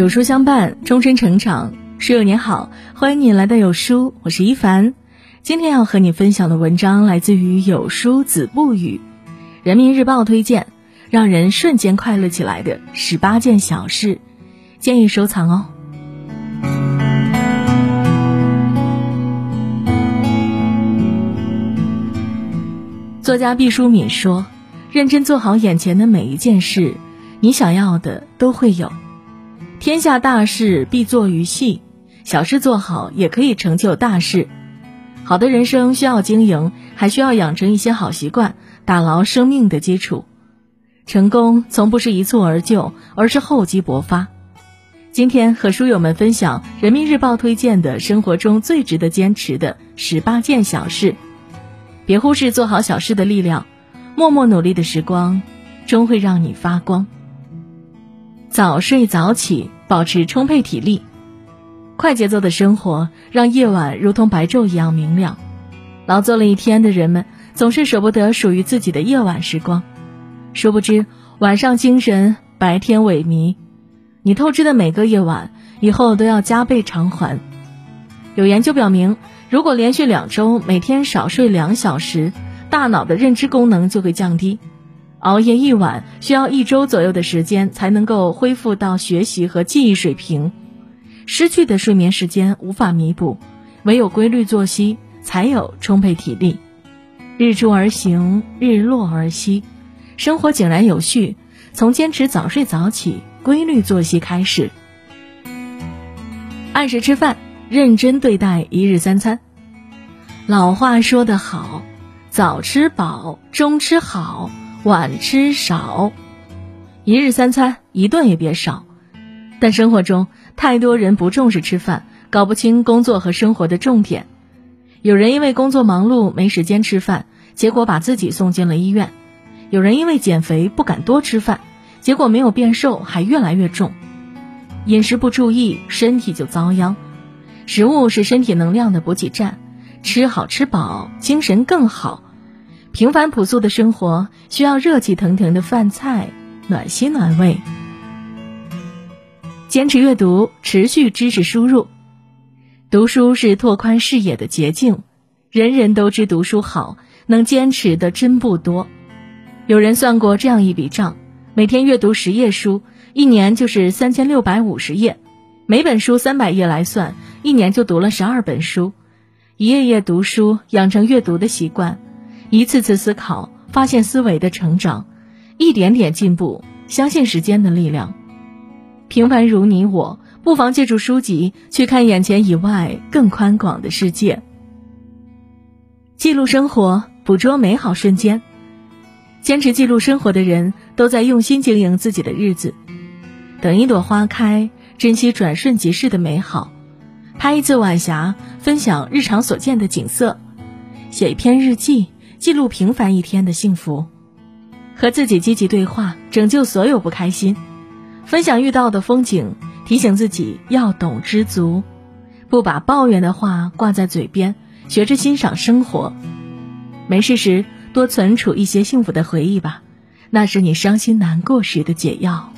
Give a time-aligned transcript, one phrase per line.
[0.00, 1.74] 有书相伴，终身成长。
[1.98, 4.94] 书友您好，欢迎你来到有书，我是一凡。
[5.42, 8.98] 今天要和你分享的文章来自于有书子不语，
[9.62, 10.68] 人民日报推荐，
[11.10, 14.22] 让人瞬间快乐起来的十八件小事，
[14.78, 15.66] 建议收藏哦。
[23.20, 24.46] 作家毕淑敏说
[24.90, 26.94] ：“认真做好眼前的每一件事，
[27.40, 28.90] 你想要的都会有。”
[29.80, 31.80] 天下大事必作于细，
[32.24, 34.46] 小事做好也可以成就大事。
[35.24, 40.26] 好的人生需要经营，还需要养成一些好习惯，打牢生命的基础。
[41.06, 44.28] 成功从不是一蹴而就，而是厚积薄发。
[45.12, 51.16] 今天和书友们分享《人民日报》推荐的生活中最值得坚持的十八件小事。
[52.04, 53.64] 别忽视做好小事的力量，
[54.14, 55.40] 默默努力的时光，
[55.86, 57.06] 终会让你发光。
[58.50, 61.02] 早睡早起，保持充沛体力。
[61.96, 65.38] 快节奏的生活让夜晚如同白昼一样明亮。
[66.04, 69.84] 劳作了一天的人们总是舍不得属于自己的夜晚时光，
[70.52, 71.06] 殊不知
[71.38, 73.54] 晚上精神，白天萎靡。
[74.22, 77.38] 你透支的每个夜晚，以后都要加倍偿还。
[78.34, 79.16] 有研究表明，
[79.48, 82.32] 如果连续两周每天少睡两小时，
[82.68, 84.58] 大脑的认知功能就会降低。
[85.20, 90.50] 熬夜一晚需要一周左右的时间才能够恢复到学习和记忆水平，
[91.26, 93.36] 失去的睡眠时间无法弥补，
[93.82, 96.58] 唯有规律作息才有充沛体力。
[97.36, 99.62] 日出而行，日落而息，
[100.16, 101.36] 生活井然有序，
[101.74, 104.70] 从坚持早睡早起、规律作息开始。
[106.72, 107.36] 按时吃饭，
[107.68, 109.38] 认真对待一日三餐。
[110.46, 111.82] 老话说得好，
[112.30, 114.50] 早吃饱，中吃好。
[114.82, 116.10] 晚吃少，
[117.04, 118.86] 一日三餐一顿也别少。
[119.60, 120.26] 但生活中
[120.56, 124.24] 太多人不重视吃饭，搞不清工作和生活的重点。
[125.02, 129.08] 有人因为工作忙碌没时间吃饭，结果把自己送进了医院；
[129.68, 131.60] 有人因为减肥不敢多吃饭，
[132.00, 133.92] 结果没有变瘦还越来越重。
[134.86, 136.96] 饮食不注意，身体就遭殃。
[137.66, 139.58] 食物是身体能量的补给站，
[140.02, 142.22] 吃好吃饱，精神更好。
[142.92, 146.30] 平凡朴素的生活需要热气腾腾的饭菜，
[146.66, 147.56] 暖心暖胃。
[149.68, 151.86] 坚持阅读，持续知识输入。
[152.90, 155.04] 读书是拓宽视野的捷径，
[155.50, 156.96] 人人都知读书好，
[157.26, 158.88] 能坚持的真不多。
[159.68, 161.16] 有人算过这样一笔账：
[161.54, 162.82] 每天阅读十页书，
[163.12, 165.20] 一年就是三千六百五十页，
[165.66, 167.14] 每本书三百页来算，
[167.44, 168.92] 一年就读了十二本书。
[169.56, 172.00] 一页页读书，养成阅读的习惯。
[172.50, 175.06] 一次次思考，发现思维的成长，
[175.56, 178.14] 一点点进步，相信时间的力量。
[179.06, 184.42] 平凡如你我，不妨借助书籍去看眼前以外更宽广的世界。
[186.16, 188.42] 记录生活，捕捉美好瞬间。
[189.40, 192.74] 坚持记录生活的人，都在用心经营自己的日子。
[193.60, 196.72] 等一朵花开，珍惜转瞬即逝的美好。
[197.38, 200.40] 拍一次晚霞，分享日常所见的景色。
[201.12, 202.08] 写一篇日记。
[202.40, 204.06] 记录平凡一天的幸福，
[204.96, 207.54] 和自己积极对话，拯救所有不开心；
[208.24, 211.82] 分享遇到的风景，提醒自己要懂知足，
[212.48, 214.54] 不把抱怨的话挂在嘴边，
[214.88, 216.14] 学着欣赏生活。
[217.08, 219.82] 没事时多存储一些幸福的回忆吧，
[220.30, 222.54] 那是你伤心难过时的解药。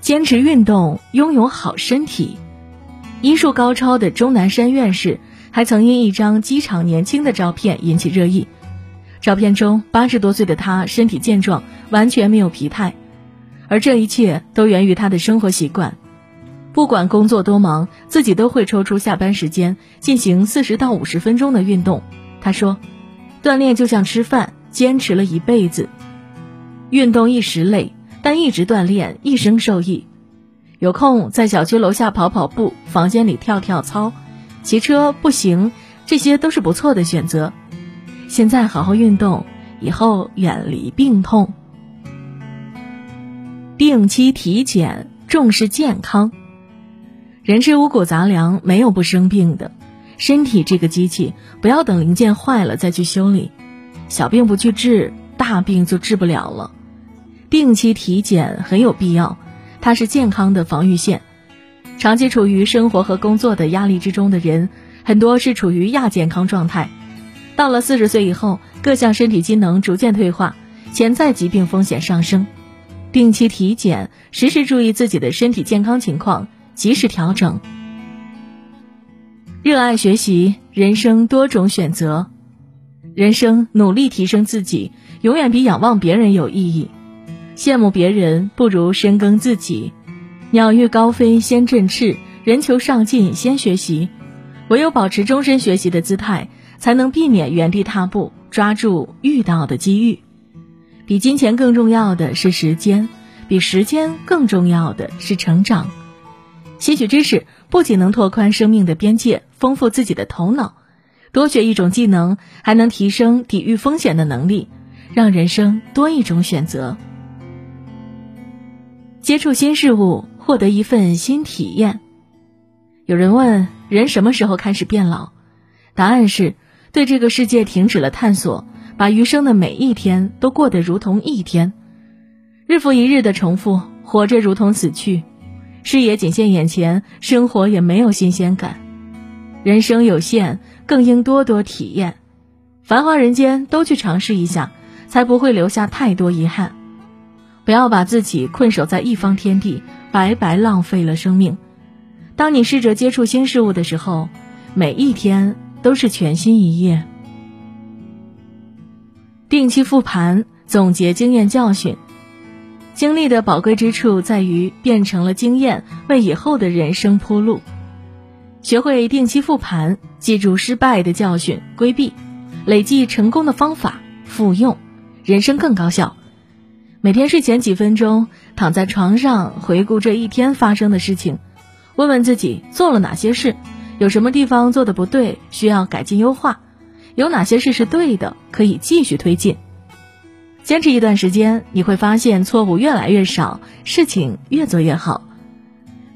[0.00, 2.38] 坚持运动，拥有好身体。
[3.20, 5.20] 医术高超的钟南山院士。
[5.50, 8.46] 还曾因一张机场年轻的照片引起热议。
[9.20, 12.94] 照片中八十多岁的他身体健壮，完全没有疲态，
[13.68, 15.96] 而这一切都源于他的生活习惯。
[16.72, 22.02] 不管工作多忙，自己都会抽出下班时间进行四十到五十分钟的运动。
[22.40, 22.76] 他说
[23.42, 25.88] ：“锻炼就像吃饭，坚持了一辈子。
[26.90, 30.06] 运动一时累，但一直锻炼一生受益。
[30.78, 34.12] 有空在小区楼下跑跑步，房间里跳跳操。”
[34.68, 35.72] 骑车、步行，
[36.04, 37.54] 这些都是不错的选择。
[38.28, 39.46] 现在好好运动，
[39.80, 41.54] 以后远离病痛。
[43.78, 46.32] 定期体检，重视健康。
[47.42, 49.72] 人吃五谷杂粮，没有不生病的。
[50.18, 51.32] 身体这个机器，
[51.62, 53.50] 不要等零件坏了再去修理。
[54.10, 56.72] 小病不去治，大病就治不了了。
[57.48, 59.38] 定期体检很有必要，
[59.80, 61.22] 它是健康的防御线。
[61.98, 64.68] 长期处于生活和工作的压力之中的人，
[65.02, 66.88] 很多是处于亚健康状态。
[67.56, 70.54] 到了四十岁以后，各项身体机能逐渐退化，
[70.92, 72.46] 潜在疾病风险上升。
[73.10, 77.58] 定期体检，时时注意自己的身体健康情况，及时调整。
[79.64, 82.30] 热爱学习，人生多种选择。
[83.16, 84.92] 人生努力提升自己，
[85.22, 86.90] 永远比仰望别人有意义。
[87.56, 89.92] 羡慕别人，不如深耕自己。
[90.50, 94.08] 鸟欲高飞先振翅，人求上进先学习。
[94.68, 96.48] 唯有保持终身学习的姿态，
[96.78, 100.20] 才能避免原地踏步，抓住遇到的机遇。
[101.04, 103.10] 比金钱更重要的是时间，
[103.46, 105.90] 比时间更重要的是成长。
[106.78, 110.76] 吸取知识不仅能拓宽生命的边界，丰富自己的头脑，
[111.30, 114.68] 多学一种技能还能提升抵御风险的能力，
[115.12, 116.96] 让人生多一种选择。
[119.20, 122.00] 接触新事物，获得一份新体验。
[123.04, 125.32] 有人问：人什么时候开始变老？
[125.94, 126.54] 答案是：
[126.90, 128.66] 对这个世界停止了探索。
[128.96, 131.74] 把余生的每一天都过得如同一天，
[132.66, 135.22] 日复一日的重复，活着如同死去，
[135.82, 138.80] 视野仅限眼前，生活也没有新鲜感。
[139.64, 142.16] 人生有限，更应多多体验，
[142.82, 144.72] 繁华人间都去尝试一下，
[145.08, 146.74] 才不会留下太多遗憾。
[147.66, 149.82] 不要把自己困守在一方天地，
[150.12, 151.58] 白白浪费了生命。
[152.36, 154.28] 当你试着接触新事物的时候，
[154.74, 157.04] 每一天都是全新一页。
[159.48, 161.96] 定期复盘，总结经验教训。
[162.94, 167.60] 经历的宝贵之处在于变成了经验，为以后的人生铺路。
[168.60, 172.12] 学会定期复盘，记住失败的教训，规避；
[172.66, 174.76] 累计成功的方法，复用，
[175.24, 176.17] 人生更高效。
[177.00, 181.38] 每天睡前几分钟，躺在床上回顾这一天发生的事情，
[181.94, 183.54] 问问自己做了哪些事，
[183.98, 186.58] 有什么地方做的不对，需要改进优化。
[187.14, 189.56] 有哪些事是对的，可以继续推进。
[190.64, 195.22] 坚持一段时间，你会发现错误越来越少，事情越做越好。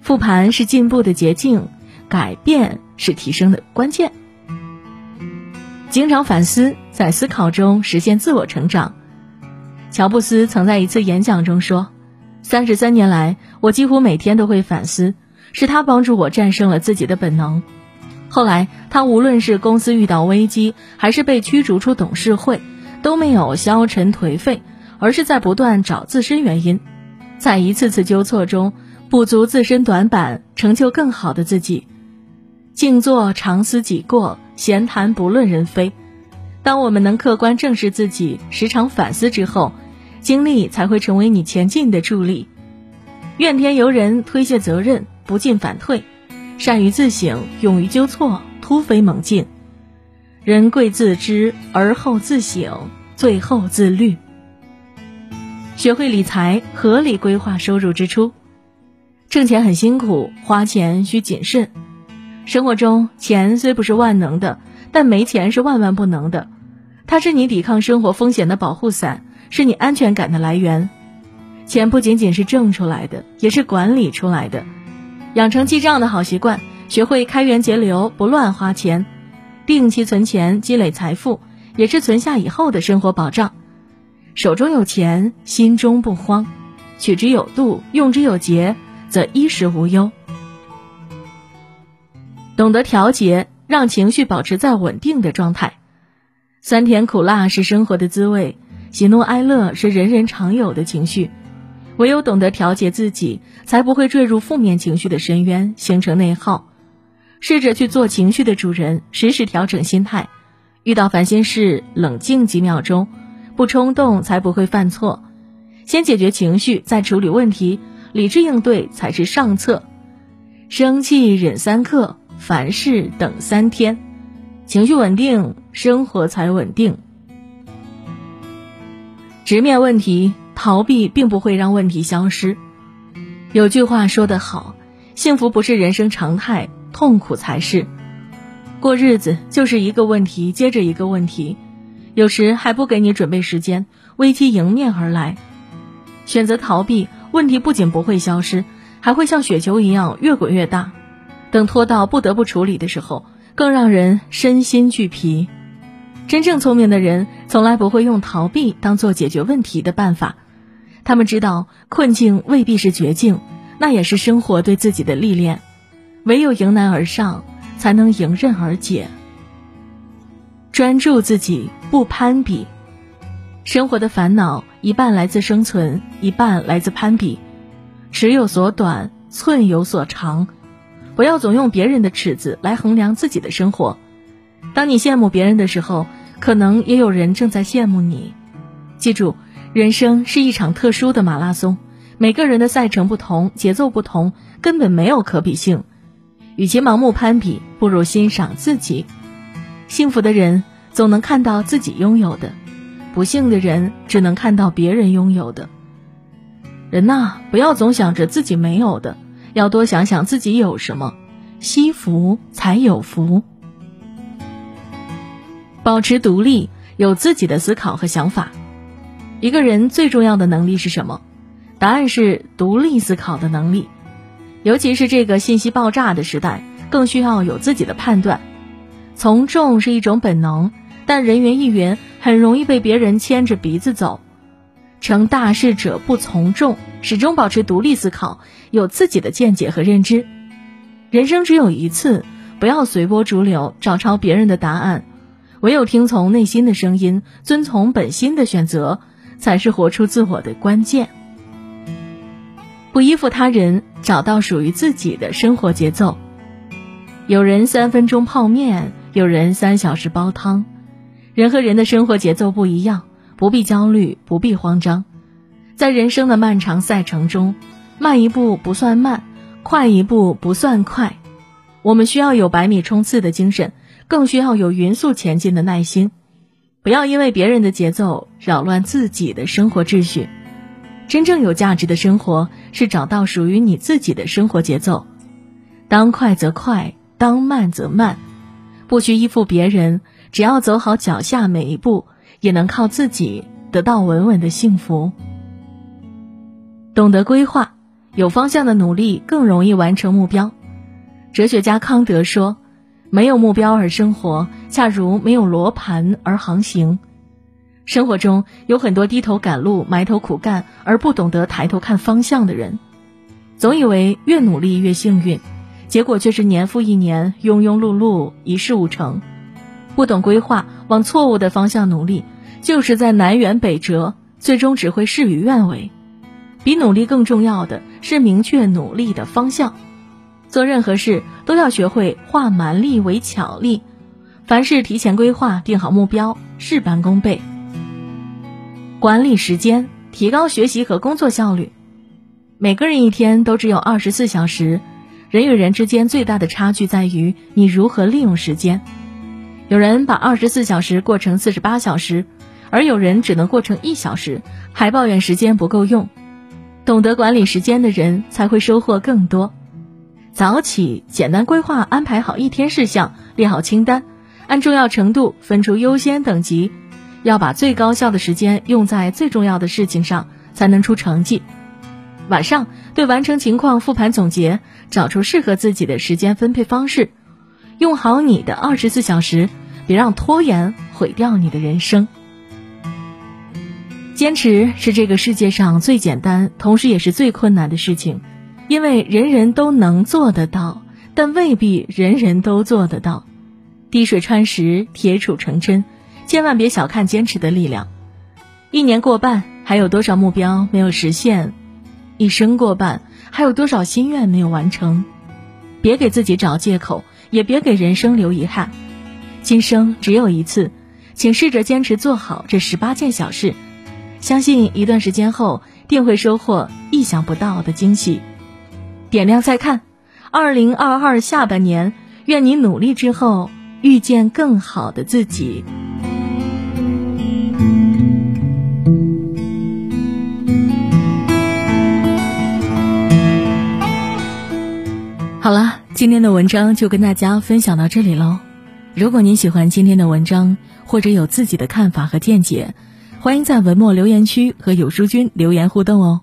[0.01, 1.69] 复盘是进步的捷径，
[2.09, 4.11] 改变是提升的关键。
[5.91, 8.97] 经常反思，在思考中实现自我成长。
[9.93, 11.89] 乔布斯曾在一次演讲中说
[12.41, 15.13] ：“三十三年来，我几乎每天都会反思，
[15.53, 17.63] 是他帮助我战胜了自己的本能。”
[18.31, 22.63] 后来，他无论是公司遇到危机，还是被驱逐出董事会，
[23.03, 24.63] 都没有消沉颓废，
[24.99, 26.81] 而是在不断找自身原因，
[27.37, 28.73] 在一次次纠错中
[29.11, 31.87] 补足自身短板，成就更好的自己。
[32.73, 35.93] 静坐常思己过，闲谈不论人非。
[36.63, 39.73] 当我们能客观正视自己，时常反思之后，
[40.23, 42.49] 经历才会成为你前进的助力。
[43.37, 46.05] 怨天尤人，推卸责任，不进反退。
[46.59, 49.47] 善于自省，勇于纠错，突飞猛进。
[50.45, 54.17] 人贵自知，而后自省，最后自律。
[55.77, 58.33] 学会理财，合理规划收入支出。
[59.29, 61.71] 挣钱很辛苦，花钱需谨慎。
[62.45, 64.61] 生活中，钱虽不是万能的，
[64.93, 66.49] 但没钱是万万不能的。
[67.07, 70.89] 它是你抵抗生活风险的保护伞，是你安全感的来源。
[71.67, 74.65] 钱不仅仅是挣出来的，也是管理出来的。
[75.35, 76.59] 养成记账的好习惯，
[76.89, 79.05] 学会开源节流，不乱花钱，
[79.67, 81.39] 定期存钱积累财富，
[81.77, 83.53] 也是存下以后的生活保障。
[84.35, 86.47] 手中有钱，心中不慌，
[86.99, 88.75] 取之有度，用之有节，
[89.11, 90.11] 则衣食无忧。
[92.57, 95.75] 懂得调节，让情绪保持在稳定的状态。
[96.63, 98.57] 酸甜苦辣是生活的滋味，
[98.93, 101.31] 喜怒哀乐是人人常有的情绪。
[101.97, 106.69] 唯有懂得调节自己，才不会坠入负面情绪的深渊，形成内耗。
[107.41, 110.29] 试着去做情绪的主人，时时调整心态。
[110.85, 113.09] 遇到烦心事，冷静几秒钟，
[113.57, 115.23] 不冲动，才不会犯错。
[115.87, 117.81] 先解决情绪，再处理问题，
[118.13, 119.83] 理智应对才是上策。
[120.69, 123.99] 生气忍三刻，凡事等三天。
[124.67, 126.99] 情绪稳定，生活才稳定。
[129.45, 130.35] 直面问题。
[130.55, 132.57] 逃避并不会让问题消失。
[133.53, 134.77] 有句话说得好
[135.17, 137.87] ：“幸福不是人生常态，痛苦才是。”
[138.79, 141.57] 过日子就是一个问题接着一个问题，
[142.15, 145.37] 有时还不给你准备时间，危机迎面而来。
[146.27, 148.65] 选择逃避，问题不仅不会消失，
[149.01, 150.93] 还会像雪球一样越滚越大。
[151.51, 155.49] 等拖到不得不处理的时候，更让人身心俱疲。
[156.29, 160.37] 真正聪明的人，从来不会用逃避当做解决问题的办法。
[161.05, 163.41] 他们知道困境未必是绝境，
[163.79, 165.61] 那也是生活对自己的历练。
[166.25, 167.45] 唯有迎难而上，
[167.79, 169.09] 才能迎刃而解。
[170.71, 172.67] 专注自己，不攀比。
[173.65, 177.39] 生活的烦恼一半来自生存，一半来自攀比。
[178.11, 180.47] 尺有所短，寸有所长，
[181.15, 183.99] 不要总用别人的尺子来衡量自己的生活。
[184.75, 186.07] 当你羡慕别人的时候，
[186.41, 188.35] 可能也有人正在羡慕你。
[188.97, 189.37] 记住，
[189.73, 191.77] 人生是一场特殊的马拉松，
[192.19, 195.85] 每个人的赛程不同，节奏不同，根本没有可比性。
[196.57, 199.07] 与其盲目攀比，不如欣赏自己。
[199.89, 202.53] 幸福的人总能看到自己拥有的，
[203.15, 205.69] 不幸的人只能看到别人拥有的。
[206.91, 209.17] 人呐，不要总想着自己没有的，
[209.55, 211.15] 要多想想自己有什么，
[211.61, 213.43] 惜福才有福。
[215.83, 218.53] 保持独立，有自己的思考和想法。
[219.41, 221.21] 一个人最重要的能力是什么？
[221.79, 223.89] 答案是独立思考的能力。
[224.63, 228.41] 尤其是这个信息爆炸的时代，更需要有自己的判断。
[229.17, 230.71] 从众是一种本能，
[231.05, 234.21] 但人云亦云很容易被别人牵着鼻子走。
[235.01, 238.39] 成大事者不从众，始终保持独立思考，
[238.71, 240.25] 有自己的见解和认知。
[241.11, 242.25] 人生只有一次，
[242.61, 245.05] 不要随波逐流，照抄别人的答案。
[245.63, 248.99] 唯有听从内心的声音，遵从本心的选择，
[249.39, 251.09] 才是活出自我的关键。
[252.93, 256.19] 不依附他人，找到属于自己的生活节奏。
[257.29, 260.65] 有人三分钟泡面，有人三小时煲汤。
[261.35, 263.03] 人和人的生活节奏不一样。
[263.37, 265.05] 不必焦虑，不必慌张，
[265.75, 267.57] 在人生的漫长赛程中，
[267.99, 269.25] 慢一步不算慢，
[269.65, 271.17] 快一步不算快。
[271.83, 273.73] 我们需要有百米冲刺的精神，
[274.13, 276.11] 更需要有匀速前进的耐心。
[276.83, 280.29] 不要因为别人的节奏扰乱自己的生活秩序。
[281.09, 285.07] 真正有价值的生活是找到属于你自己的生活节奏。
[285.89, 288.19] 当快则快，当慢则慢，
[288.87, 292.05] 不需依附别人，只要走好脚下每一步。
[292.41, 295.13] 也能靠自己得到稳稳的幸福。
[296.93, 297.77] 懂得规划，
[298.15, 300.51] 有方向的努力更容易完成目标。
[301.33, 302.57] 哲学家康德说
[303.15, 306.99] ：“没有目标而生活，恰如没有罗盘而航行。”
[307.85, 312.79] 生活中有很多低头赶路、埋头苦干而不懂得抬头看方向的人，
[313.59, 315.41] 总以为越努力越幸运，
[315.89, 319.21] 结果却是年复一年庸庸碌碌，一事无成。
[319.95, 322.25] 不懂规划，往错误的方向努力。
[322.63, 325.91] 就是在南辕北辙，最终只会事与愿违。
[326.65, 329.75] 比努力更重要的是明确努力的方向。
[330.53, 333.81] 做任何事都要学会化蛮力为巧力，
[334.47, 337.41] 凡事提前规划，定好目标，事半功倍。
[339.01, 341.73] 管理时间，提高学习和工作效率。
[342.59, 344.83] 每个人一天都只有二十四小时，
[345.31, 348.83] 人与人之间最大的差距在于你如何利用时间。
[349.69, 352.27] 有人把二十四小时过成四十八小时。
[352.69, 354.43] 而有人只能过成一小时，
[354.73, 356.11] 还抱怨时间不够用。
[356.85, 359.53] 懂得管理时间的人才会收获更多。
[360.33, 364.03] 早起，简单规划安排好一天事项，列好清单，
[364.47, 366.73] 按重要程度分出优先等级，
[367.23, 371.43] 要把最高效的时间用在最重要的事情上，才能出成绩。
[372.31, 374.61] 晚上对完成情况复盘总结，
[374.91, 377.11] 找出适合自己的时间分配方式，
[377.77, 379.51] 用好你的二十四小时，
[379.87, 382.09] 别让拖延毁掉你的人生。
[384.15, 388.23] 坚持是这个世界上最简单，同时也是最困难的事情，
[388.73, 390.81] 因为人人都能做得到，
[391.15, 393.27] 但未必人人都做得到。
[393.91, 395.85] 滴水穿石，铁杵成针，
[396.27, 397.89] 千万别小看坚持的力量。
[398.71, 401.53] 一年过半，还有多少目标没有实现？
[402.17, 405.05] 一生过半，还有多少心愿没有完成？
[405.83, 408.71] 别给自己找借口，也别给人生留遗憾。
[409.43, 410.71] 今生只有一次，
[411.13, 413.53] 请试着坚持做好这十八件小事。
[414.21, 418.23] 相信一段时间后，定会收获意想不到的惊喜。
[419.13, 419.83] 点亮再看，
[420.31, 421.93] 二零二二下半年，
[422.25, 423.51] 愿你努力之后
[423.83, 425.63] 遇见更好的自己。
[435.43, 438.39] 好了，今天的文章就跟大家分享到这里喽。
[438.95, 442.75] 如果您喜欢今天的文章，或者有自己的看法和见解，
[443.21, 446.23] 欢迎在文末留言区和有书君留言互动哦。